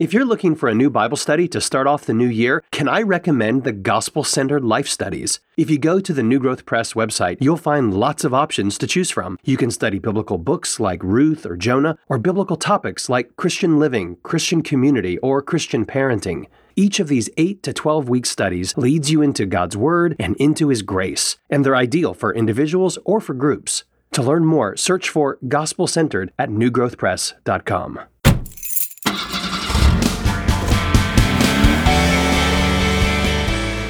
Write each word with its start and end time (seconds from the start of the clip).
If 0.00 0.14
you're 0.14 0.24
looking 0.24 0.54
for 0.54 0.70
a 0.70 0.74
new 0.74 0.88
Bible 0.88 1.18
study 1.18 1.46
to 1.48 1.60
start 1.60 1.86
off 1.86 2.06
the 2.06 2.14
new 2.14 2.26
year, 2.26 2.64
can 2.70 2.88
I 2.88 3.02
recommend 3.02 3.64
the 3.64 3.72
Gospel 3.72 4.24
Centered 4.24 4.64
Life 4.64 4.88
Studies? 4.88 5.40
If 5.58 5.68
you 5.68 5.76
go 5.76 6.00
to 6.00 6.14
the 6.14 6.22
New 6.22 6.38
Growth 6.38 6.64
Press 6.64 6.94
website, 6.94 7.36
you'll 7.38 7.58
find 7.58 7.92
lots 7.92 8.24
of 8.24 8.32
options 8.32 8.78
to 8.78 8.86
choose 8.86 9.10
from. 9.10 9.38
You 9.44 9.58
can 9.58 9.70
study 9.70 9.98
biblical 9.98 10.38
books 10.38 10.80
like 10.80 11.04
Ruth 11.04 11.44
or 11.44 11.54
Jonah, 11.54 11.98
or 12.08 12.16
biblical 12.16 12.56
topics 12.56 13.10
like 13.10 13.36
Christian 13.36 13.78
living, 13.78 14.16
Christian 14.22 14.62
community, 14.62 15.18
or 15.18 15.42
Christian 15.42 15.84
parenting. 15.84 16.46
Each 16.76 16.98
of 16.98 17.08
these 17.08 17.28
8 17.36 17.62
to 17.64 17.74
12 17.74 18.08
week 18.08 18.24
studies 18.24 18.74
leads 18.78 19.10
you 19.10 19.20
into 19.20 19.44
God's 19.44 19.76
Word 19.76 20.16
and 20.18 20.34
into 20.36 20.68
His 20.68 20.80
grace, 20.80 21.36
and 21.50 21.62
they're 21.62 21.76
ideal 21.76 22.14
for 22.14 22.34
individuals 22.34 22.96
or 23.04 23.20
for 23.20 23.34
groups. 23.34 23.84
To 24.12 24.22
learn 24.22 24.46
more, 24.46 24.78
search 24.78 25.10
for 25.10 25.38
Gospel 25.46 25.86
Centered 25.86 26.32
at 26.38 26.48
newgrowthpress.com. 26.48 28.00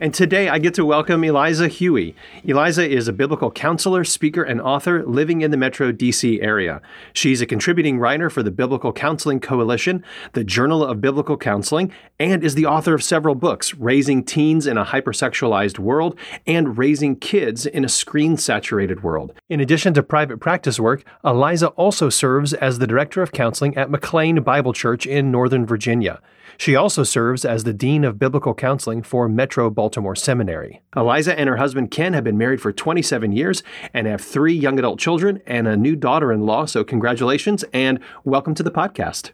And 0.00 0.12
today 0.12 0.48
I 0.48 0.58
get 0.58 0.74
to 0.74 0.84
welcome 0.84 1.22
Eliza 1.22 1.68
Huie. 1.68 2.16
Eliza 2.42 2.84
is 2.84 3.06
a 3.06 3.12
biblical 3.12 3.52
counselor, 3.52 4.02
speaker, 4.02 4.42
and 4.42 4.60
author 4.60 5.04
living 5.04 5.42
in 5.42 5.52
the 5.52 5.56
Metro 5.56 5.92
DC 5.92 6.42
area. 6.42 6.82
She's 7.12 7.40
a 7.40 7.46
contributing 7.46 8.00
writer 8.00 8.28
for 8.28 8.42
the 8.42 8.50
Biblical 8.50 8.92
Counseling 8.92 9.38
Coalition, 9.38 10.02
the 10.32 10.42
Journal 10.42 10.84
of 10.84 11.00
Biblical 11.00 11.36
Counseling, 11.36 11.92
and 12.18 12.42
is 12.42 12.56
the 12.56 12.66
author 12.66 12.92
of 12.92 13.04
several 13.04 13.36
books 13.36 13.72
Raising 13.74 14.24
Teens 14.24 14.66
in 14.66 14.76
a 14.76 14.84
Hypersexualized 14.84 15.78
World 15.78 16.18
and 16.44 16.76
Raising 16.76 17.14
Kids 17.14 17.64
in 17.64 17.84
a 17.84 17.88
Screen 17.88 18.36
Saturated 18.36 19.04
World. 19.04 19.32
In 19.48 19.60
addition 19.60 19.94
to 19.94 20.02
private 20.02 20.40
practice 20.40 20.80
work, 20.80 21.04
Eliza 21.24 21.68
also 21.68 22.08
serves 22.08 22.52
as 22.52 22.80
the 22.80 22.88
Director 22.88 23.22
of 23.22 23.30
Counseling 23.30 23.76
at 23.76 23.92
McLean 23.92 24.42
Bible 24.42 24.72
Church 24.72 25.06
in 25.06 25.30
Northern 25.30 25.64
Virginia. 25.64 26.20
She 26.56 26.76
also 26.76 27.02
serves 27.02 27.44
as 27.44 27.64
the 27.64 27.72
Dean 27.72 28.04
of 28.04 28.18
Biblical 28.18 28.54
Counseling 28.54 29.02
for 29.02 29.28
Metro 29.28 29.70
Baltimore 29.70 29.83
Seminary. 30.14 30.82
Eliza 30.96 31.38
and 31.38 31.48
her 31.48 31.56
husband 31.56 31.90
Ken 31.90 32.12
have 32.12 32.24
been 32.24 32.38
married 32.38 32.60
for 32.60 32.72
27 32.72 33.32
years 33.32 33.62
and 33.92 34.06
have 34.06 34.20
three 34.20 34.54
young 34.54 34.78
adult 34.78 34.98
children 34.98 35.42
and 35.46 35.66
a 35.66 35.76
new 35.76 35.96
daughter 35.96 36.32
in 36.32 36.46
law. 36.46 36.64
So, 36.64 36.84
congratulations 36.84 37.64
and 37.72 38.00
welcome 38.24 38.54
to 38.54 38.62
the 38.62 38.70
podcast. 38.70 39.32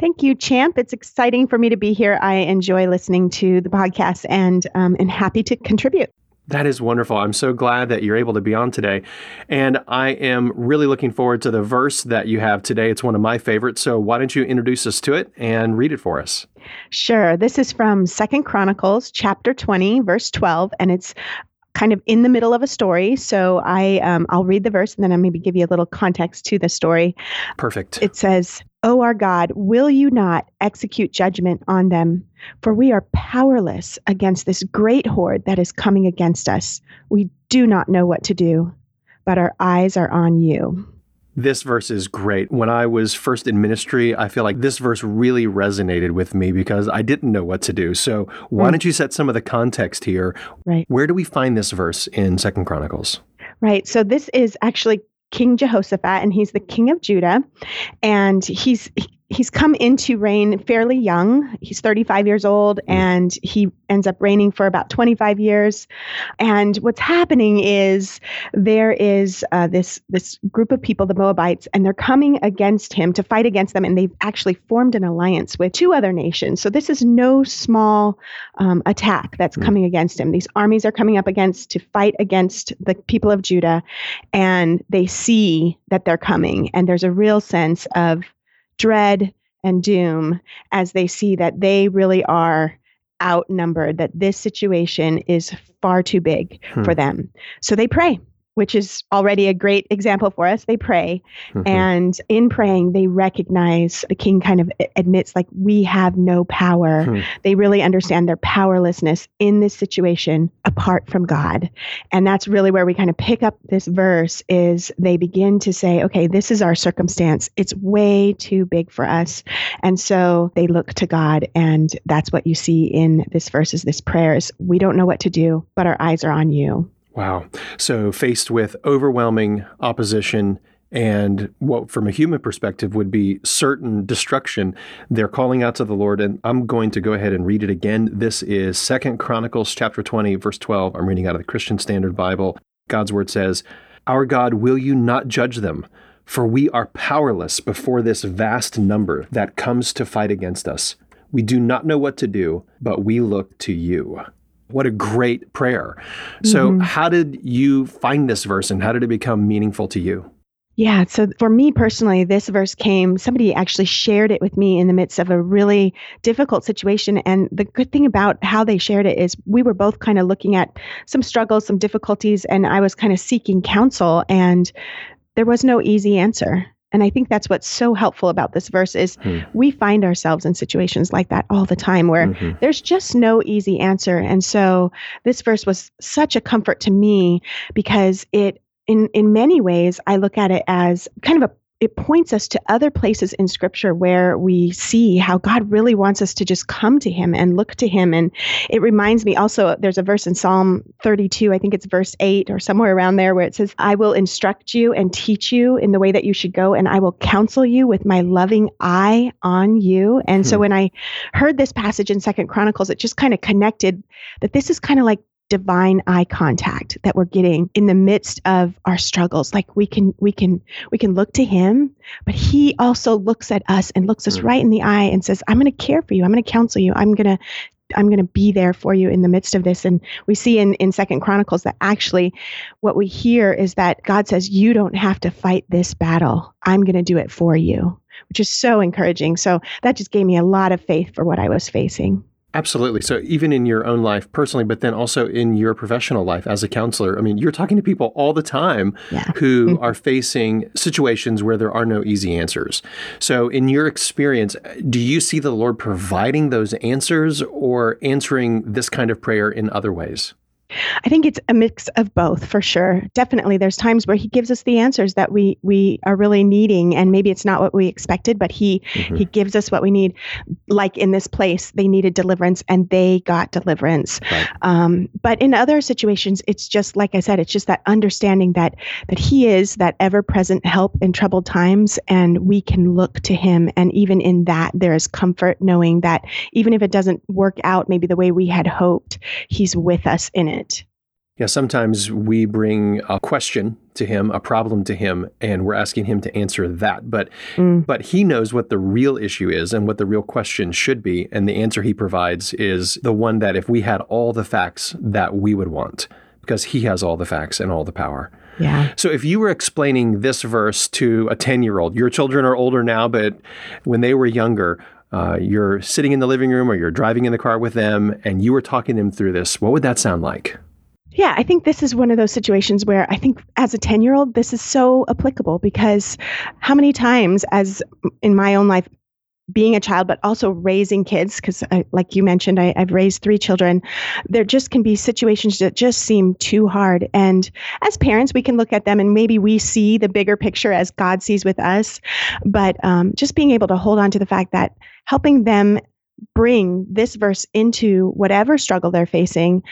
Thank 0.00 0.22
you, 0.22 0.34
Champ. 0.34 0.78
It's 0.78 0.92
exciting 0.92 1.46
for 1.46 1.58
me 1.58 1.68
to 1.68 1.76
be 1.76 1.92
here. 1.92 2.18
I 2.20 2.34
enjoy 2.34 2.88
listening 2.88 3.30
to 3.30 3.60
the 3.60 3.68
podcast 3.68 4.26
and 4.28 4.66
um, 4.74 4.96
and 4.98 5.10
happy 5.10 5.44
to 5.44 5.56
contribute. 5.56 6.10
That 6.48 6.66
is 6.66 6.80
wonderful. 6.80 7.16
I'm 7.16 7.32
so 7.32 7.52
glad 7.52 7.88
that 7.90 8.02
you're 8.02 8.16
able 8.16 8.34
to 8.34 8.40
be 8.40 8.54
on 8.54 8.70
today. 8.70 9.02
And 9.48 9.78
I 9.86 10.10
am 10.10 10.52
really 10.54 10.86
looking 10.86 11.12
forward 11.12 11.40
to 11.42 11.50
the 11.50 11.62
verse 11.62 12.02
that 12.02 12.26
you 12.26 12.40
have 12.40 12.62
today. 12.62 12.90
It's 12.90 13.02
one 13.02 13.14
of 13.14 13.20
my 13.20 13.38
favorites. 13.38 13.80
So 13.80 13.98
why 13.98 14.18
don't 14.18 14.34
you 14.34 14.42
introduce 14.42 14.86
us 14.86 15.00
to 15.02 15.14
it 15.14 15.32
and 15.36 15.78
read 15.78 15.92
it 15.92 15.98
for 15.98 16.20
us? 16.20 16.46
Sure. 16.90 17.36
This 17.36 17.58
is 17.58 17.72
from 17.72 18.06
Second 18.06 18.42
Chronicles 18.42 19.10
chapter 19.10 19.54
20, 19.54 20.00
verse 20.00 20.30
12, 20.30 20.72
and 20.80 20.90
it's 20.90 21.14
kind 21.74 21.92
of 21.92 22.02
in 22.06 22.22
the 22.22 22.28
middle 22.28 22.52
of 22.54 22.62
a 22.62 22.66
story. 22.66 23.16
So 23.16 23.62
I 23.64 23.98
um, 24.00 24.26
I'll 24.28 24.44
read 24.44 24.64
the 24.64 24.70
verse 24.70 24.94
and 24.94 25.02
then 25.02 25.12
I'll 25.12 25.18
maybe 25.18 25.38
give 25.38 25.56
you 25.56 25.64
a 25.64 25.68
little 25.68 25.86
context 25.86 26.44
to 26.46 26.58
the 26.58 26.68
story. 26.68 27.16
Perfect. 27.56 28.02
It 28.02 28.16
says, 28.16 28.62
"O 28.82 29.00
our 29.00 29.14
God, 29.14 29.52
will 29.54 29.90
you 29.90 30.10
not 30.10 30.50
execute 30.60 31.12
judgment 31.12 31.62
on 31.68 31.88
them? 31.88 32.24
For 32.62 32.74
we 32.74 32.92
are 32.92 33.06
powerless 33.14 33.98
against 34.06 34.46
this 34.46 34.62
great 34.64 35.06
horde 35.06 35.44
that 35.46 35.58
is 35.58 35.72
coming 35.72 36.06
against 36.06 36.48
us. 36.48 36.80
We 37.08 37.30
do 37.48 37.66
not 37.66 37.88
know 37.88 38.06
what 38.06 38.24
to 38.24 38.34
do, 38.34 38.72
but 39.24 39.38
our 39.38 39.54
eyes 39.60 39.96
are 39.96 40.10
on 40.10 40.40
you." 40.40 40.91
This 41.34 41.62
verse 41.62 41.90
is 41.90 42.08
great. 42.08 42.52
When 42.52 42.68
I 42.68 42.86
was 42.86 43.14
first 43.14 43.46
in 43.46 43.60
ministry, 43.60 44.14
I 44.14 44.28
feel 44.28 44.44
like 44.44 44.60
this 44.60 44.78
verse 44.78 45.02
really 45.02 45.46
resonated 45.46 46.10
with 46.10 46.34
me 46.34 46.52
because 46.52 46.88
I 46.88 47.00
didn't 47.00 47.32
know 47.32 47.44
what 47.44 47.62
to 47.62 47.72
do. 47.72 47.94
So, 47.94 48.28
why 48.50 48.68
mm. 48.68 48.72
don't 48.72 48.84
you 48.84 48.92
set 48.92 49.12
some 49.14 49.28
of 49.28 49.34
the 49.34 49.40
context 49.40 50.04
here? 50.04 50.36
Right. 50.66 50.84
Where 50.88 51.06
do 51.06 51.14
we 51.14 51.24
find 51.24 51.56
this 51.56 51.70
verse 51.70 52.06
in 52.08 52.36
Second 52.36 52.66
Chronicles? 52.66 53.20
Right. 53.60 53.88
So, 53.88 54.04
this 54.04 54.28
is 54.34 54.58
actually 54.60 55.00
King 55.30 55.56
Jehoshaphat, 55.56 56.22
and 56.22 56.32
he's 56.32 56.52
the 56.52 56.60
king 56.60 56.90
of 56.90 57.00
Judah, 57.00 57.42
and 58.02 58.44
he's 58.44 58.90
he's 59.32 59.50
come 59.50 59.74
into 59.76 60.18
reign 60.18 60.58
fairly 60.58 60.96
young. 60.96 61.56
He's 61.60 61.80
35 61.80 62.26
years 62.26 62.44
old 62.44 62.80
hmm. 62.86 62.92
and 62.92 63.38
he 63.42 63.70
ends 63.88 64.06
up 64.06 64.16
reigning 64.20 64.52
for 64.52 64.66
about 64.66 64.90
25 64.90 65.40
years. 65.40 65.86
And 66.38 66.76
what's 66.78 67.00
happening 67.00 67.60
is 67.60 68.20
there 68.52 68.92
is 68.92 69.44
uh, 69.52 69.66
this 69.66 70.00
this 70.08 70.38
group 70.50 70.72
of 70.72 70.80
people, 70.80 71.06
the 71.06 71.14
Moabites, 71.14 71.66
and 71.72 71.84
they're 71.84 71.92
coming 71.92 72.38
against 72.42 72.92
him 72.92 73.12
to 73.14 73.22
fight 73.22 73.46
against 73.46 73.74
them. 73.74 73.84
And 73.84 73.96
they've 73.96 74.14
actually 74.20 74.54
formed 74.68 74.94
an 74.94 75.04
alliance 75.04 75.58
with 75.58 75.72
two 75.72 75.92
other 75.92 76.12
nations. 76.12 76.60
So 76.60 76.70
this 76.70 76.90
is 76.90 77.02
no 77.02 77.42
small 77.44 78.18
um, 78.58 78.82
attack 78.86 79.36
that's 79.38 79.56
mm. 79.56 79.64
coming 79.64 79.84
against 79.84 80.20
him. 80.20 80.30
These 80.30 80.48
armies 80.56 80.84
are 80.84 80.92
coming 80.92 81.16
up 81.16 81.26
against 81.26 81.70
to 81.70 81.78
fight 81.78 82.14
against 82.18 82.72
the 82.80 82.94
people 82.94 83.30
of 83.30 83.42
Judah, 83.42 83.82
and 84.32 84.84
they 84.90 85.06
see 85.06 85.78
that 85.88 86.04
they're 86.04 86.18
coming. 86.18 86.70
And 86.74 86.88
there's 86.88 87.04
a 87.04 87.10
real 87.10 87.40
sense 87.40 87.86
of 87.94 88.24
dread 88.82 89.32
and 89.62 89.80
doom 89.80 90.40
as 90.72 90.90
they 90.90 91.06
see 91.06 91.36
that 91.36 91.60
they 91.60 91.86
really 91.86 92.24
are 92.24 92.76
outnumbered, 93.22 93.98
that 93.98 94.10
this 94.12 94.36
situation 94.36 95.18
is 95.18 95.54
far 95.80 96.02
too 96.02 96.20
big 96.20 96.58
hmm. 96.72 96.82
for 96.82 96.92
them. 96.92 97.30
So 97.60 97.76
they 97.76 97.86
pray 97.86 98.18
which 98.54 98.74
is 98.74 99.02
already 99.12 99.48
a 99.48 99.54
great 99.54 99.86
example 99.90 100.30
for 100.30 100.46
us. 100.46 100.64
They 100.64 100.76
pray. 100.76 101.22
Mm-hmm. 101.54 101.62
And 101.66 102.20
in 102.28 102.48
praying, 102.48 102.92
they 102.92 103.06
recognize 103.06 104.04
the 104.08 104.14
king 104.14 104.40
kind 104.40 104.60
of 104.60 104.70
admits, 104.96 105.34
like, 105.34 105.46
we 105.58 105.82
have 105.84 106.16
no 106.16 106.44
power. 106.44 107.04
Mm-hmm. 107.04 107.22
They 107.42 107.54
really 107.54 107.82
understand 107.82 108.28
their 108.28 108.36
powerlessness 108.36 109.28
in 109.38 109.60
this 109.60 109.74
situation 109.74 110.50
apart 110.64 111.08
from 111.08 111.24
God. 111.26 111.70
And 112.10 112.26
that's 112.26 112.46
really 112.46 112.70
where 112.70 112.86
we 112.86 112.94
kind 112.94 113.10
of 113.10 113.16
pick 113.16 113.42
up 113.42 113.58
this 113.68 113.86
verse 113.86 114.42
is 114.48 114.92
they 114.98 115.16
begin 115.16 115.58
to 115.60 115.72
say, 115.72 116.02
okay, 116.04 116.26
this 116.26 116.50
is 116.50 116.62
our 116.62 116.74
circumstance. 116.74 117.48
It's 117.56 117.74
way 117.76 118.34
too 118.34 118.66
big 118.66 118.90
for 118.90 119.06
us. 119.06 119.42
And 119.82 119.98
so 119.98 120.52
they 120.54 120.66
look 120.66 120.92
to 120.94 121.06
God. 121.06 121.48
And 121.54 121.90
that's 122.06 122.32
what 122.32 122.46
you 122.46 122.54
see 122.54 122.84
in 122.84 123.24
this 123.32 123.48
verse 123.48 123.72
is 123.74 123.82
this 123.82 124.00
prayer 124.00 124.34
is 124.34 124.52
we 124.58 124.78
don't 124.78 124.96
know 124.96 125.06
what 125.06 125.20
to 125.20 125.30
do, 125.30 125.66
but 125.74 125.86
our 125.86 125.96
eyes 126.00 126.24
are 126.24 126.32
on 126.32 126.50
you. 126.50 126.90
Wow. 127.14 127.46
So, 127.78 128.10
faced 128.12 128.50
with 128.50 128.76
overwhelming 128.84 129.64
opposition 129.80 130.58
and 130.92 131.54
what, 131.58 131.90
from 131.90 132.06
a 132.06 132.10
human 132.10 132.38
perspective, 132.38 132.94
would 132.94 133.10
be 133.10 133.40
certain 133.44 134.04
destruction, 134.04 134.74
they're 135.10 135.26
calling 135.26 135.62
out 135.62 135.74
to 135.76 135.86
the 135.86 135.94
Lord. 135.94 136.20
And 136.20 136.38
I'm 136.44 136.66
going 136.66 136.90
to 136.90 137.00
go 137.00 137.14
ahead 137.14 137.32
and 137.32 137.46
read 137.46 137.62
it 137.62 137.70
again. 137.70 138.10
This 138.12 138.42
is 138.42 138.78
Second 138.78 139.18
Chronicles 139.18 139.74
chapter 139.74 140.02
20, 140.02 140.34
verse 140.34 140.58
12. 140.58 140.94
I'm 140.94 141.08
reading 141.08 141.26
out 141.26 141.34
of 141.34 141.40
the 141.40 141.46
Christian 141.46 141.78
Standard 141.78 142.14
Bible. 142.14 142.58
God's 142.88 143.12
word 143.12 143.30
says, 143.30 143.64
Our 144.06 144.26
God, 144.26 144.54
will 144.54 144.76
you 144.76 144.94
not 144.94 145.28
judge 145.28 145.56
them? 145.56 145.86
For 146.26 146.46
we 146.46 146.68
are 146.70 146.86
powerless 146.86 147.60
before 147.60 148.02
this 148.02 148.22
vast 148.22 148.78
number 148.78 149.26
that 149.32 149.56
comes 149.56 149.94
to 149.94 150.04
fight 150.04 150.30
against 150.30 150.68
us. 150.68 150.96
We 151.32 151.40
do 151.40 151.58
not 151.58 151.86
know 151.86 151.96
what 151.96 152.18
to 152.18 152.26
do, 152.26 152.64
but 152.82 153.02
we 153.02 153.20
look 153.20 153.56
to 153.58 153.72
you. 153.72 154.20
What 154.72 154.86
a 154.86 154.90
great 154.90 155.52
prayer. 155.52 156.02
So, 156.44 156.70
mm-hmm. 156.70 156.80
how 156.80 157.08
did 157.08 157.38
you 157.42 157.86
find 157.86 158.28
this 158.28 158.44
verse 158.44 158.70
and 158.70 158.82
how 158.82 158.92
did 158.92 159.02
it 159.02 159.08
become 159.08 159.46
meaningful 159.46 159.88
to 159.88 160.00
you? 160.00 160.30
Yeah, 160.76 161.04
so 161.06 161.28
for 161.38 161.50
me 161.50 161.70
personally, 161.70 162.24
this 162.24 162.48
verse 162.48 162.74
came, 162.74 163.18
somebody 163.18 163.52
actually 163.52 163.84
shared 163.84 164.32
it 164.32 164.40
with 164.40 164.56
me 164.56 164.78
in 164.78 164.86
the 164.86 164.94
midst 164.94 165.18
of 165.18 165.30
a 165.30 165.40
really 165.40 165.92
difficult 166.22 166.64
situation. 166.64 167.18
And 167.18 167.48
the 167.52 167.64
good 167.64 167.92
thing 167.92 168.06
about 168.06 168.42
how 168.42 168.64
they 168.64 168.78
shared 168.78 169.04
it 169.04 169.18
is 169.18 169.36
we 169.44 169.62
were 169.62 169.74
both 169.74 169.98
kind 169.98 170.18
of 170.18 170.26
looking 170.26 170.56
at 170.56 170.74
some 171.04 171.22
struggles, 171.22 171.66
some 171.66 171.76
difficulties, 171.76 172.46
and 172.46 172.66
I 172.66 172.80
was 172.80 172.94
kind 172.94 173.12
of 173.12 173.20
seeking 173.20 173.60
counsel, 173.60 174.24
and 174.30 174.72
there 175.34 175.44
was 175.44 175.62
no 175.62 175.82
easy 175.82 176.16
answer. 176.16 176.66
And 176.92 177.02
I 177.02 177.10
think 177.10 177.28
that's 177.28 177.48
what's 177.48 177.66
so 177.66 177.94
helpful 177.94 178.28
about 178.28 178.52
this 178.52 178.68
verse 178.68 178.94
is 178.94 179.16
hmm. 179.16 179.40
we 179.54 179.70
find 179.70 180.04
ourselves 180.04 180.44
in 180.44 180.54
situations 180.54 181.12
like 181.12 181.28
that 181.28 181.46
all 181.50 181.64
the 181.64 181.76
time 181.76 182.08
where 182.08 182.28
mm-hmm. 182.28 182.52
there's 182.60 182.80
just 182.80 183.14
no 183.14 183.42
easy 183.44 183.80
answer. 183.80 184.18
And 184.18 184.44
so 184.44 184.92
this 185.24 185.42
verse 185.42 185.66
was 185.66 185.90
such 186.00 186.36
a 186.36 186.40
comfort 186.40 186.80
to 186.80 186.90
me 186.90 187.42
because 187.74 188.26
it 188.32 188.62
in 188.86 189.08
in 189.14 189.32
many 189.32 189.60
ways 189.60 190.00
I 190.06 190.16
look 190.16 190.36
at 190.36 190.50
it 190.50 190.64
as 190.66 191.08
kind 191.22 191.42
of 191.42 191.50
a 191.50 191.54
it 191.82 191.96
points 191.96 192.32
us 192.32 192.46
to 192.46 192.60
other 192.68 192.92
places 192.92 193.32
in 193.32 193.48
scripture 193.48 193.92
where 193.92 194.38
we 194.38 194.70
see 194.70 195.16
how 195.16 195.36
God 195.36 195.68
really 195.68 195.96
wants 195.96 196.22
us 196.22 196.32
to 196.34 196.44
just 196.44 196.68
come 196.68 197.00
to 197.00 197.10
him 197.10 197.34
and 197.34 197.56
look 197.56 197.74
to 197.74 197.88
him 197.88 198.14
and 198.14 198.30
it 198.70 198.80
reminds 198.80 199.24
me 199.24 199.34
also 199.34 199.74
there's 199.80 199.98
a 199.98 200.02
verse 200.02 200.24
in 200.24 200.36
Psalm 200.36 200.84
32 201.02 201.52
I 201.52 201.58
think 201.58 201.74
it's 201.74 201.86
verse 201.86 202.14
8 202.20 202.50
or 202.50 202.60
somewhere 202.60 202.94
around 202.94 203.16
there 203.16 203.34
where 203.34 203.44
it 203.44 203.56
says 203.56 203.74
I 203.78 203.96
will 203.96 204.12
instruct 204.12 204.74
you 204.74 204.92
and 204.92 205.12
teach 205.12 205.50
you 205.50 205.76
in 205.76 205.90
the 205.90 205.98
way 205.98 206.12
that 206.12 206.22
you 206.22 206.32
should 206.32 206.52
go 206.52 206.72
and 206.72 206.86
I 206.86 207.00
will 207.00 207.14
counsel 207.14 207.66
you 207.66 207.88
with 207.88 208.04
my 208.04 208.20
loving 208.20 208.70
eye 208.78 209.32
on 209.42 209.80
you 209.80 210.22
and 210.28 210.44
hmm. 210.44 210.48
so 210.48 210.60
when 210.60 210.72
I 210.72 210.92
heard 211.34 211.58
this 211.58 211.72
passage 211.72 212.12
in 212.12 212.20
Second 212.20 212.46
Chronicles 212.46 212.90
it 212.90 213.00
just 213.00 213.16
kind 213.16 213.34
of 213.34 213.40
connected 213.40 214.04
that 214.40 214.52
this 214.52 214.70
is 214.70 214.78
kind 214.78 215.00
of 215.00 215.04
like 215.04 215.18
divine 215.52 216.00
eye 216.06 216.24
contact 216.24 216.96
that 217.02 217.14
we're 217.14 217.26
getting 217.26 217.68
in 217.74 217.84
the 217.84 217.94
midst 217.94 218.40
of 218.46 218.72
our 218.86 218.96
struggles. 218.96 219.52
Like 219.52 219.76
we 219.76 219.86
can 219.86 220.14
we 220.16 220.32
can 220.32 220.62
we 220.90 220.96
can 220.96 221.12
look 221.12 221.30
to 221.34 221.44
him 221.44 221.94
but 222.24 222.34
he 222.34 222.74
also 222.78 223.18
looks 223.18 223.50
at 223.50 223.62
us 223.68 223.90
and 223.90 224.06
looks 224.06 224.26
us 224.26 224.38
mm. 224.38 224.44
right 224.44 224.62
in 224.62 224.70
the 224.70 224.80
eye 224.80 225.02
and 225.02 225.22
says 225.22 225.42
i'm 225.48 225.58
going 225.58 225.70
to 225.70 225.86
care 225.86 226.00
for 226.00 226.14
you. 226.14 226.24
I'm 226.24 226.32
going 226.32 226.42
to 226.42 226.50
counsel 226.50 226.80
you. 226.80 226.94
I'm 226.96 227.14
going 227.14 227.36
to 227.36 227.44
i'm 227.94 228.06
going 228.06 228.16
to 228.16 228.32
be 228.32 228.50
there 228.50 228.72
for 228.72 228.94
you 228.94 229.10
in 229.10 229.20
the 229.20 229.28
midst 229.28 229.54
of 229.54 229.62
this. 229.62 229.84
And 229.84 230.00
we 230.26 230.34
see 230.34 230.58
in 230.58 230.72
in 230.74 230.90
second 230.90 231.20
chronicles 231.20 231.64
that 231.64 231.76
actually 231.82 232.32
what 232.80 232.96
we 232.96 233.06
hear 233.06 233.52
is 233.52 233.74
that 233.74 234.02
god 234.04 234.28
says 234.28 234.48
you 234.48 234.72
don't 234.72 234.96
have 234.96 235.20
to 235.20 235.30
fight 235.30 235.66
this 235.68 235.92
battle. 235.92 236.54
I'm 236.62 236.82
going 236.82 236.96
to 236.96 237.02
do 237.02 237.18
it 237.18 237.30
for 237.30 237.54
you 237.54 237.98
which 238.28 238.40
is 238.40 238.48
so 238.48 238.80
encouraging. 238.80 239.36
So 239.36 239.60
that 239.82 239.96
just 239.96 240.10
gave 240.10 240.24
me 240.24 240.38
a 240.38 240.44
lot 240.44 240.72
of 240.72 240.80
faith 240.80 241.14
for 241.14 241.24
what 241.24 241.38
i 241.38 241.50
was 241.50 241.68
facing 241.68 242.24
Absolutely. 242.54 243.00
So, 243.00 243.20
even 243.24 243.52
in 243.52 243.64
your 243.64 243.86
own 243.86 244.02
life 244.02 244.30
personally, 244.32 244.64
but 244.64 244.80
then 244.80 244.92
also 244.92 245.26
in 245.26 245.56
your 245.56 245.74
professional 245.74 246.24
life 246.24 246.46
as 246.46 246.62
a 246.62 246.68
counselor, 246.68 247.18
I 247.18 247.22
mean, 247.22 247.38
you're 247.38 247.52
talking 247.52 247.76
to 247.78 247.82
people 247.82 248.12
all 248.14 248.32
the 248.32 248.42
time 248.42 248.96
yeah. 249.10 249.24
who 249.36 249.68
mm-hmm. 249.68 249.82
are 249.82 249.94
facing 249.94 250.70
situations 250.74 251.42
where 251.42 251.56
there 251.56 251.72
are 251.72 251.86
no 251.86 252.02
easy 252.04 252.36
answers. 252.36 252.82
So, 253.18 253.48
in 253.48 253.68
your 253.68 253.86
experience, 253.86 254.54
do 254.88 255.00
you 255.00 255.20
see 255.20 255.38
the 255.38 255.50
Lord 255.50 255.78
providing 255.78 256.50
those 256.50 256.74
answers 256.74 257.40
or 257.42 257.98
answering 258.02 258.70
this 258.70 258.90
kind 258.90 259.10
of 259.10 259.20
prayer 259.20 259.50
in 259.50 259.70
other 259.70 259.92
ways? 259.92 260.34
I 261.04 261.08
think 261.08 261.26
it's 261.26 261.40
a 261.48 261.54
mix 261.54 261.88
of 261.96 262.14
both 262.14 262.44
for 262.44 262.60
sure. 262.60 263.02
Definitely 263.14 263.56
there's 263.56 263.76
times 263.76 264.06
where 264.06 264.16
he 264.16 264.28
gives 264.28 264.50
us 264.50 264.62
the 264.62 264.78
answers 264.78 265.14
that 265.14 265.32
we 265.32 265.58
we 265.62 265.98
are 266.04 266.16
really 266.16 266.44
needing 266.44 266.94
and 266.94 267.10
maybe 267.10 267.30
it's 267.30 267.44
not 267.44 267.60
what 267.60 267.74
we 267.74 267.86
expected, 267.86 268.38
but 268.38 268.50
he 268.50 268.82
mm-hmm. 268.92 269.16
he 269.16 269.24
gives 269.24 269.56
us 269.56 269.70
what 269.70 269.82
we 269.82 269.90
need. 269.90 270.14
Like 270.68 270.96
in 270.96 271.10
this 271.10 271.26
place, 271.26 271.70
they 271.72 271.88
needed 271.88 272.14
deliverance 272.14 272.62
and 272.68 272.88
they 272.90 273.20
got 273.20 273.52
deliverance. 273.52 274.20
Right. 274.30 274.48
Um, 274.62 275.08
but 275.22 275.40
in 275.40 275.54
other 275.54 275.80
situations, 275.80 276.42
it's 276.46 276.68
just 276.68 276.96
like 276.96 277.14
I 277.14 277.20
said, 277.20 277.38
it's 277.38 277.52
just 277.52 277.66
that 277.66 277.82
understanding 277.86 278.52
that 278.52 278.74
that 279.08 279.18
he 279.18 279.48
is 279.48 279.76
that 279.76 279.96
ever-present 280.00 280.64
help 280.64 280.96
in 281.00 281.12
troubled 281.12 281.46
times 281.46 281.98
and 282.08 282.38
we 282.46 282.60
can 282.60 282.94
look 282.94 283.20
to 283.20 283.34
him 283.34 283.70
and 283.76 283.92
even 283.92 284.20
in 284.20 284.44
that 284.44 284.70
there 284.74 284.94
is 284.94 285.06
comfort 285.06 285.60
knowing 285.60 286.00
that 286.00 286.22
even 286.52 286.72
if 286.72 286.82
it 286.82 286.90
doesn't 286.90 287.22
work 287.28 287.58
out 287.64 287.88
maybe 287.88 288.06
the 288.06 288.16
way 288.16 288.30
we 288.30 288.46
had 288.46 288.66
hoped, 288.66 289.18
he's 289.48 289.76
with 289.76 290.06
us 290.06 290.30
in 290.34 290.48
it 290.48 290.61
it. 290.62 290.84
Yeah, 291.38 291.46
sometimes 291.46 292.12
we 292.12 292.44
bring 292.44 293.00
a 293.08 293.18
question 293.18 293.78
to 293.94 294.04
him, 294.04 294.30
a 294.30 294.38
problem 294.38 294.84
to 294.84 294.94
him, 294.94 295.30
and 295.40 295.64
we're 295.64 295.74
asking 295.74 296.04
him 296.04 296.20
to 296.20 296.36
answer 296.36 296.68
that. 296.68 297.10
But 297.10 297.30
mm. 297.56 297.86
but 297.86 298.02
he 298.02 298.22
knows 298.22 298.52
what 298.52 298.68
the 298.68 298.78
real 298.78 299.16
issue 299.16 299.48
is 299.48 299.72
and 299.72 299.86
what 299.86 299.96
the 299.96 300.06
real 300.06 300.22
question 300.22 300.72
should 300.72 301.02
be, 301.02 301.28
and 301.32 301.48
the 301.48 301.56
answer 301.56 301.82
he 301.82 301.94
provides 301.94 302.52
is 302.54 302.98
the 303.02 303.14
one 303.14 303.38
that 303.38 303.56
if 303.56 303.68
we 303.68 303.80
had 303.80 304.02
all 304.02 304.32
the 304.34 304.44
facts 304.44 304.94
that 305.00 305.34
we 305.34 305.54
would 305.54 305.68
want, 305.68 306.06
because 306.42 306.64
he 306.64 306.82
has 306.82 307.02
all 307.02 307.16
the 307.16 307.26
facts 307.26 307.60
and 307.60 307.72
all 307.72 307.82
the 307.82 307.92
power. 307.92 308.30
Yeah. 308.60 308.92
So 308.96 309.08
if 309.08 309.24
you 309.24 309.40
were 309.40 309.48
explaining 309.48 310.20
this 310.20 310.42
verse 310.42 310.86
to 310.88 311.26
a 311.28 311.36
10-year-old, 311.36 311.96
your 311.96 312.10
children 312.10 312.44
are 312.44 312.54
older 312.54 312.84
now, 312.84 313.08
but 313.08 313.40
when 313.84 314.02
they 314.02 314.12
were 314.12 314.26
younger, 314.26 314.84
uh, 315.12 315.38
you're 315.40 315.80
sitting 315.82 316.12
in 316.12 316.20
the 316.20 316.26
living 316.26 316.50
room 316.50 316.70
or 316.70 316.74
you're 316.74 316.90
driving 316.90 317.24
in 317.24 317.32
the 317.32 317.38
car 317.38 317.58
with 317.58 317.74
them 317.74 318.18
and 318.24 318.42
you 318.42 318.52
were 318.52 318.62
talking 318.62 318.96
them 318.96 319.10
through 319.10 319.32
this, 319.32 319.60
what 319.60 319.72
would 319.72 319.82
that 319.82 319.98
sound 319.98 320.22
like? 320.22 320.58
Yeah, 321.14 321.34
I 321.36 321.42
think 321.42 321.64
this 321.64 321.82
is 321.82 321.94
one 321.94 322.10
of 322.10 322.16
those 322.16 322.32
situations 322.32 322.86
where 322.86 323.06
I 323.10 323.16
think 323.16 323.42
as 323.56 323.74
a 323.74 323.78
10 323.78 324.00
year 324.00 324.14
old, 324.14 324.34
this 324.34 324.54
is 324.54 324.62
so 324.62 325.04
applicable 325.08 325.58
because 325.58 326.16
how 326.58 326.74
many 326.74 326.92
times, 326.92 327.44
as 327.52 327.82
in 328.22 328.34
my 328.34 328.54
own 328.54 328.66
life, 328.66 328.88
being 329.52 329.76
a 329.76 329.80
child, 329.80 330.06
but 330.06 330.18
also 330.22 330.50
raising 330.50 331.04
kids, 331.04 331.36
because 331.36 331.62
like 331.92 332.14
you 332.14 332.22
mentioned, 332.22 332.58
I, 332.58 332.72
have 332.76 332.90
raised 332.90 333.22
three 333.22 333.38
children. 333.38 333.82
There 334.28 334.44
just 334.44 334.70
can 334.70 334.82
be 334.82 334.96
situations 334.96 335.58
that 335.58 335.74
just 335.74 336.00
seem 336.00 336.34
too 336.36 336.68
hard. 336.68 337.08
And 337.12 337.50
as 337.82 337.96
parents, 337.96 338.32
we 338.34 338.42
can 338.42 338.56
look 338.56 338.72
at 338.72 338.84
them 338.84 339.00
and 339.00 339.14
maybe 339.14 339.38
we 339.38 339.58
see 339.58 339.98
the 339.98 340.08
bigger 340.08 340.36
picture 340.36 340.72
as 340.72 340.90
God 340.90 341.22
sees 341.22 341.44
with 341.44 341.58
us. 341.58 342.00
But 342.44 342.82
um, 342.84 343.12
just 343.14 343.34
being 343.34 343.50
able 343.50 343.68
to 343.68 343.76
hold 343.76 343.98
on 343.98 344.10
to 344.12 344.18
the 344.18 344.26
fact 344.26 344.52
that 344.52 344.76
helping 345.04 345.44
them 345.44 345.80
bring 346.34 346.86
this 346.88 347.16
verse 347.16 347.46
into 347.52 348.10
whatever 348.10 348.56
struggle 348.58 348.90
they're 348.90 349.06
facing 349.06 349.62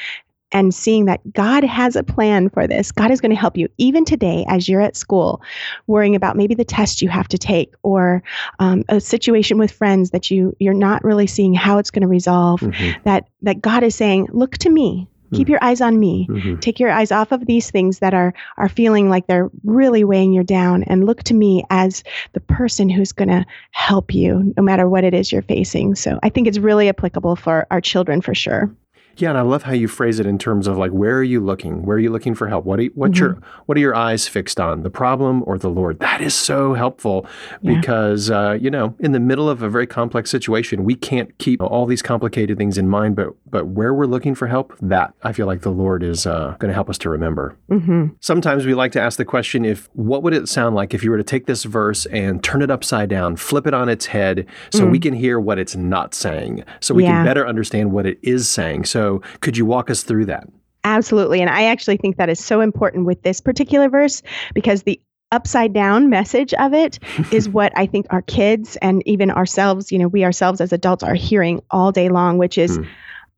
and 0.52 0.74
seeing 0.74 1.04
that 1.06 1.20
God 1.32 1.64
has 1.64 1.96
a 1.96 2.02
plan 2.02 2.48
for 2.50 2.66
this. 2.66 2.92
God 2.92 3.10
is 3.10 3.20
going 3.20 3.30
to 3.30 3.36
help 3.36 3.56
you 3.56 3.68
even 3.78 4.04
today 4.04 4.44
as 4.48 4.68
you're 4.68 4.80
at 4.80 4.96
school, 4.96 5.40
worrying 5.86 6.14
about 6.14 6.36
maybe 6.36 6.54
the 6.54 6.64
test 6.64 7.02
you 7.02 7.08
have 7.08 7.28
to 7.28 7.38
take 7.38 7.74
or 7.82 8.22
um, 8.58 8.84
a 8.88 9.00
situation 9.00 9.58
with 9.58 9.70
friends 9.70 10.10
that 10.10 10.30
you 10.30 10.56
you're 10.58 10.74
not 10.74 11.02
really 11.04 11.26
seeing 11.26 11.54
how 11.54 11.78
it's 11.78 11.90
going 11.90 12.02
to 12.02 12.08
resolve. 12.08 12.60
Mm-hmm. 12.60 13.00
That 13.04 13.28
that 13.42 13.60
God 13.60 13.82
is 13.82 13.94
saying, 13.94 14.28
"Look 14.32 14.58
to 14.58 14.70
me. 14.70 15.08
Keep 15.32 15.46
mm-hmm. 15.46 15.50
your 15.52 15.64
eyes 15.64 15.80
on 15.80 16.00
me. 16.00 16.26
Mm-hmm. 16.28 16.56
Take 16.56 16.80
your 16.80 16.90
eyes 16.90 17.12
off 17.12 17.30
of 17.30 17.46
these 17.46 17.70
things 17.70 18.00
that 18.00 18.14
are 18.14 18.34
are 18.56 18.68
feeling 18.68 19.08
like 19.08 19.26
they're 19.26 19.50
really 19.64 20.02
weighing 20.02 20.32
you 20.32 20.42
down 20.42 20.82
and 20.84 21.06
look 21.06 21.22
to 21.24 21.34
me 21.34 21.64
as 21.70 22.02
the 22.32 22.40
person 22.40 22.88
who's 22.88 23.12
going 23.12 23.28
to 23.28 23.46
help 23.70 24.12
you 24.12 24.52
no 24.56 24.62
matter 24.62 24.88
what 24.88 25.04
it 25.04 25.14
is 25.14 25.30
you're 25.30 25.42
facing. 25.42 25.94
So 25.94 26.18
I 26.22 26.30
think 26.30 26.48
it's 26.48 26.58
really 26.58 26.88
applicable 26.88 27.36
for 27.36 27.66
our 27.70 27.80
children 27.80 28.20
for 28.20 28.34
sure. 28.34 28.74
Yeah, 29.20 29.30
and 29.30 29.38
I 29.38 29.42
love 29.42 29.64
how 29.64 29.72
you 29.72 29.88
phrase 29.88 30.18
it 30.18 30.26
in 30.26 30.38
terms 30.38 30.66
of 30.66 30.78
like, 30.78 30.92
where 30.92 31.16
are 31.16 31.22
you 31.22 31.40
looking? 31.40 31.84
Where 31.84 31.96
are 31.96 32.00
you 32.00 32.10
looking 32.10 32.34
for 32.34 32.48
help? 32.48 32.64
What 32.64 32.78
are 32.78 32.84
you, 32.84 32.92
what's 32.94 33.14
mm-hmm. 33.14 33.24
your 33.24 33.42
what 33.66 33.76
are 33.76 33.80
your 33.80 33.94
eyes 33.94 34.26
fixed 34.26 34.58
on? 34.58 34.82
The 34.82 34.90
problem 34.90 35.42
or 35.46 35.58
the 35.58 35.68
Lord? 35.68 36.00
That 36.00 36.20
is 36.20 36.34
so 36.34 36.74
helpful 36.74 37.26
yeah. 37.60 37.74
because 37.74 38.30
uh, 38.30 38.58
you 38.60 38.70
know, 38.70 38.94
in 38.98 39.12
the 39.12 39.20
middle 39.20 39.48
of 39.48 39.62
a 39.62 39.68
very 39.68 39.86
complex 39.86 40.30
situation, 40.30 40.84
we 40.84 40.94
can't 40.94 41.36
keep 41.38 41.62
all 41.62 41.86
these 41.86 42.02
complicated 42.02 42.56
things 42.56 42.78
in 42.78 42.88
mind. 42.88 43.16
But 43.16 43.34
but 43.50 43.66
where 43.66 43.92
we're 43.92 44.06
looking 44.06 44.34
for 44.34 44.46
help, 44.46 44.74
that 44.80 45.12
I 45.22 45.32
feel 45.32 45.46
like 45.46 45.62
the 45.62 45.70
Lord 45.70 46.02
is 46.02 46.26
uh, 46.26 46.56
going 46.58 46.70
to 46.70 46.74
help 46.74 46.88
us 46.88 46.98
to 46.98 47.10
remember. 47.10 47.56
Mm-hmm. 47.70 48.14
Sometimes 48.20 48.64
we 48.64 48.74
like 48.74 48.92
to 48.92 49.00
ask 49.00 49.18
the 49.18 49.24
question: 49.24 49.64
If 49.64 49.88
what 49.92 50.22
would 50.22 50.32
it 50.32 50.48
sound 50.48 50.74
like 50.74 50.94
if 50.94 51.04
you 51.04 51.10
were 51.10 51.18
to 51.18 51.24
take 51.24 51.46
this 51.46 51.64
verse 51.64 52.06
and 52.06 52.42
turn 52.42 52.62
it 52.62 52.70
upside 52.70 53.10
down, 53.10 53.36
flip 53.36 53.66
it 53.66 53.74
on 53.74 53.88
its 53.88 54.06
head, 54.06 54.46
so 54.72 54.86
mm. 54.86 54.90
we 54.90 54.98
can 54.98 55.12
hear 55.12 55.38
what 55.38 55.58
it's 55.58 55.76
not 55.76 56.14
saying, 56.14 56.64
so 56.80 56.94
we 56.94 57.04
yeah. 57.04 57.12
can 57.12 57.24
better 57.24 57.46
understand 57.46 57.92
what 57.92 58.06
it 58.06 58.18
is 58.22 58.48
saying. 58.48 58.84
So 58.84 59.09
so, 59.10 59.22
could 59.40 59.56
you 59.56 59.64
walk 59.64 59.90
us 59.90 60.02
through 60.02 60.26
that? 60.26 60.46
Absolutely. 60.84 61.40
And 61.40 61.50
I 61.50 61.64
actually 61.64 61.96
think 61.96 62.16
that 62.16 62.28
is 62.28 62.42
so 62.42 62.60
important 62.60 63.06
with 63.06 63.22
this 63.22 63.40
particular 63.40 63.88
verse 63.88 64.22
because 64.54 64.84
the 64.84 65.00
upside 65.32 65.72
down 65.72 66.08
message 66.08 66.54
of 66.54 66.72
it 66.72 66.98
is 67.32 67.48
what 67.48 67.72
I 67.76 67.86
think 67.86 68.06
our 68.10 68.22
kids 68.22 68.76
and 68.80 69.02
even 69.06 69.30
ourselves, 69.30 69.92
you 69.92 69.98
know, 69.98 70.08
we 70.08 70.24
ourselves 70.24 70.60
as 70.60 70.72
adults 70.72 71.02
are 71.02 71.14
hearing 71.14 71.60
all 71.70 71.92
day 71.92 72.08
long, 72.08 72.38
which 72.38 72.56
is 72.56 72.76
hmm. 72.76 72.84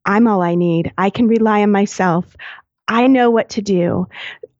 I'm 0.04 0.26
all 0.26 0.42
I 0.42 0.56
need. 0.56 0.92
I 0.98 1.10
can 1.10 1.28
rely 1.28 1.62
on 1.62 1.70
myself. 1.70 2.36
I 2.88 3.06
know 3.06 3.30
what 3.30 3.48
to 3.50 3.62
do. 3.62 4.08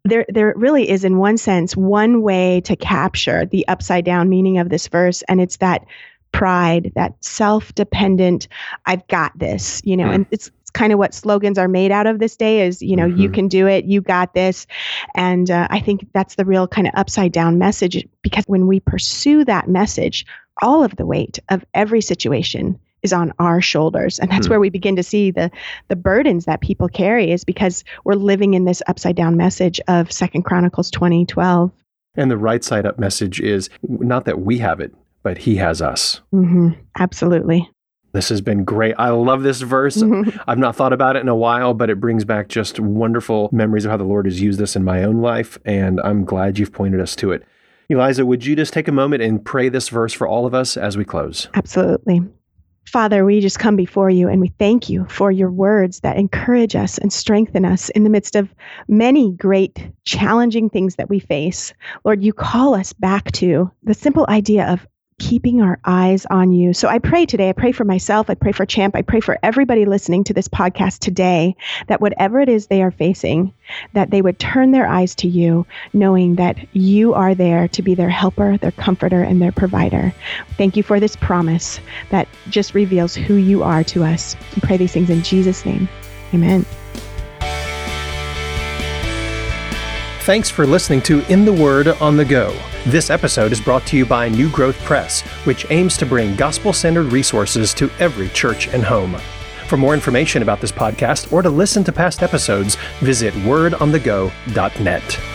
There, 0.04 0.24
there 0.28 0.54
really 0.56 0.88
is, 0.88 1.04
in 1.04 1.18
one 1.18 1.36
sense, 1.36 1.76
one 1.76 2.22
way 2.22 2.60
to 2.62 2.76
capture 2.76 3.44
the 3.44 3.66
upside 3.68 4.04
down 4.04 4.28
meaning 4.28 4.58
of 4.58 4.68
this 4.68 4.88
verse, 4.88 5.22
and 5.22 5.40
it's 5.40 5.56
that 5.58 5.84
pride, 6.32 6.92
that 6.94 7.12
self 7.24 7.74
dependent, 7.74 8.48
I've 8.86 9.06
got 9.08 9.38
this, 9.38 9.80
you 9.84 9.96
know, 9.96 10.10
and 10.10 10.26
it's 10.30 10.50
kind 10.72 10.92
of 10.92 10.98
what 10.98 11.14
slogans 11.14 11.58
are 11.58 11.68
made 11.68 11.90
out 11.90 12.06
of 12.06 12.18
this 12.18 12.36
day 12.36 12.66
is 12.66 12.82
you 12.82 12.96
know 12.96 13.06
mm-hmm. 13.06 13.20
you 13.20 13.30
can 13.30 13.48
do 13.48 13.66
it 13.66 13.84
you 13.84 14.00
got 14.00 14.34
this 14.34 14.66
and 15.14 15.50
uh, 15.50 15.66
i 15.70 15.80
think 15.80 16.06
that's 16.12 16.36
the 16.36 16.44
real 16.44 16.66
kind 16.66 16.86
of 16.86 16.92
upside 16.96 17.32
down 17.32 17.58
message 17.58 18.06
because 18.22 18.44
when 18.46 18.66
we 18.66 18.80
pursue 18.80 19.44
that 19.44 19.68
message 19.68 20.26
all 20.60 20.84
of 20.84 20.96
the 20.96 21.06
weight 21.06 21.38
of 21.48 21.64
every 21.74 22.00
situation 22.00 22.78
is 23.02 23.12
on 23.12 23.32
our 23.38 23.60
shoulders 23.60 24.18
and 24.18 24.30
that's 24.30 24.46
mm-hmm. 24.46 24.52
where 24.52 24.60
we 24.60 24.70
begin 24.70 24.96
to 24.96 25.02
see 25.02 25.30
the 25.30 25.50
the 25.88 25.96
burdens 25.96 26.44
that 26.44 26.60
people 26.60 26.88
carry 26.88 27.32
is 27.32 27.44
because 27.44 27.84
we're 28.04 28.14
living 28.14 28.54
in 28.54 28.64
this 28.64 28.82
upside 28.86 29.16
down 29.16 29.36
message 29.36 29.80
of 29.88 30.10
second 30.12 30.42
chronicles 30.42 30.90
20 30.90 31.26
12 31.26 31.72
and 32.14 32.30
the 32.30 32.36
right 32.36 32.62
side 32.62 32.86
up 32.86 32.98
message 32.98 33.40
is 33.40 33.70
not 33.82 34.24
that 34.24 34.40
we 34.40 34.58
have 34.58 34.80
it 34.80 34.94
but 35.22 35.38
he 35.38 35.56
has 35.56 35.80
us. 35.80 36.20
Mm-hmm. 36.34 36.70
Absolutely. 36.98 37.70
This 38.12 38.28
has 38.28 38.40
been 38.40 38.64
great. 38.64 38.94
I 38.98 39.10
love 39.10 39.42
this 39.42 39.60
verse. 39.62 40.02
I've 40.46 40.58
not 40.58 40.76
thought 40.76 40.92
about 40.92 41.16
it 41.16 41.20
in 41.20 41.28
a 41.28 41.34
while, 41.34 41.74
but 41.74 41.90
it 41.90 42.00
brings 42.00 42.24
back 42.24 42.48
just 42.48 42.78
wonderful 42.78 43.48
memories 43.52 43.84
of 43.84 43.90
how 43.90 43.96
the 43.96 44.04
Lord 44.04 44.26
has 44.26 44.40
used 44.40 44.58
this 44.58 44.76
in 44.76 44.84
my 44.84 45.02
own 45.02 45.20
life. 45.20 45.58
And 45.64 46.00
I'm 46.02 46.24
glad 46.24 46.58
you've 46.58 46.72
pointed 46.72 47.00
us 47.00 47.16
to 47.16 47.32
it. 47.32 47.42
Eliza, 47.88 48.24
would 48.24 48.44
you 48.44 48.56
just 48.56 48.72
take 48.72 48.88
a 48.88 48.92
moment 48.92 49.22
and 49.22 49.44
pray 49.44 49.68
this 49.68 49.88
verse 49.88 50.12
for 50.12 50.26
all 50.26 50.46
of 50.46 50.54
us 50.54 50.76
as 50.76 50.96
we 50.96 51.04
close? 51.04 51.48
Absolutely. 51.54 52.22
Father, 52.86 53.24
we 53.24 53.40
just 53.40 53.58
come 53.58 53.76
before 53.76 54.10
you 54.10 54.28
and 54.28 54.40
we 54.40 54.52
thank 54.58 54.88
you 54.90 55.06
for 55.08 55.30
your 55.30 55.50
words 55.50 56.00
that 56.00 56.16
encourage 56.16 56.74
us 56.74 56.98
and 56.98 57.12
strengthen 57.12 57.64
us 57.64 57.88
in 57.90 58.04
the 58.04 58.10
midst 58.10 58.36
of 58.36 58.52
many 58.88 59.32
great, 59.32 59.88
challenging 60.04 60.68
things 60.68 60.96
that 60.96 61.08
we 61.08 61.20
face. 61.20 61.72
Lord, 62.04 62.22
you 62.22 62.32
call 62.32 62.74
us 62.74 62.92
back 62.92 63.30
to 63.32 63.70
the 63.84 63.94
simple 63.94 64.26
idea 64.28 64.66
of 64.66 64.86
keeping 65.18 65.62
our 65.62 65.78
eyes 65.84 66.26
on 66.26 66.52
you. 66.52 66.72
So 66.74 66.88
I 66.88 66.98
pray 66.98 67.26
today, 67.26 67.48
I 67.48 67.52
pray 67.52 67.72
for 67.72 67.84
myself, 67.84 68.28
I 68.28 68.34
pray 68.34 68.52
for 68.52 68.66
Champ, 68.66 68.96
I 68.96 69.02
pray 69.02 69.20
for 69.20 69.38
everybody 69.42 69.84
listening 69.84 70.24
to 70.24 70.34
this 70.34 70.48
podcast 70.48 70.98
today 70.98 71.56
that 71.86 72.00
whatever 72.00 72.40
it 72.40 72.48
is 72.48 72.66
they 72.66 72.82
are 72.82 72.90
facing, 72.90 73.54
that 73.92 74.10
they 74.10 74.22
would 74.22 74.38
turn 74.38 74.72
their 74.72 74.88
eyes 74.88 75.14
to 75.16 75.28
you, 75.28 75.66
knowing 75.92 76.36
that 76.36 76.56
you 76.74 77.14
are 77.14 77.34
there 77.34 77.68
to 77.68 77.82
be 77.82 77.94
their 77.94 78.08
helper, 78.08 78.56
their 78.58 78.72
comforter, 78.72 79.22
and 79.22 79.40
their 79.40 79.52
provider. 79.52 80.12
Thank 80.56 80.76
you 80.76 80.82
for 80.82 80.98
this 80.98 81.16
promise 81.16 81.80
that 82.10 82.28
just 82.50 82.74
reveals 82.74 83.14
who 83.14 83.34
you 83.34 83.62
are 83.62 83.84
to 83.84 84.04
us. 84.04 84.36
I 84.56 84.60
pray 84.60 84.76
these 84.76 84.92
things 84.92 85.10
in 85.10 85.22
Jesus' 85.22 85.64
name. 85.64 85.88
Amen. 86.34 86.64
Thanks 90.22 90.48
for 90.48 90.66
listening 90.66 91.02
to 91.02 91.20
In 91.32 91.44
the 91.44 91.52
Word 91.52 91.88
on 91.88 92.16
the 92.16 92.24
Go. 92.24 92.56
This 92.86 93.10
episode 93.10 93.52
is 93.52 93.60
brought 93.60 93.86
to 93.86 93.96
you 93.96 94.04
by 94.04 94.28
New 94.28 94.50
Growth 94.50 94.76
Press, 94.80 95.20
which 95.44 95.70
aims 95.70 95.96
to 95.98 96.04
bring 96.04 96.34
gospel 96.34 96.72
centered 96.72 97.12
resources 97.12 97.72
to 97.74 97.88
every 98.00 98.28
church 98.30 98.66
and 98.66 98.82
home. 98.82 99.16
For 99.68 99.76
more 99.76 99.94
information 99.94 100.42
about 100.42 100.60
this 100.60 100.72
podcast 100.72 101.32
or 101.32 101.42
to 101.42 101.48
listen 101.48 101.84
to 101.84 101.92
past 101.92 102.24
episodes, 102.24 102.76
visit 102.98 103.34
wordonthego.net. 103.34 105.31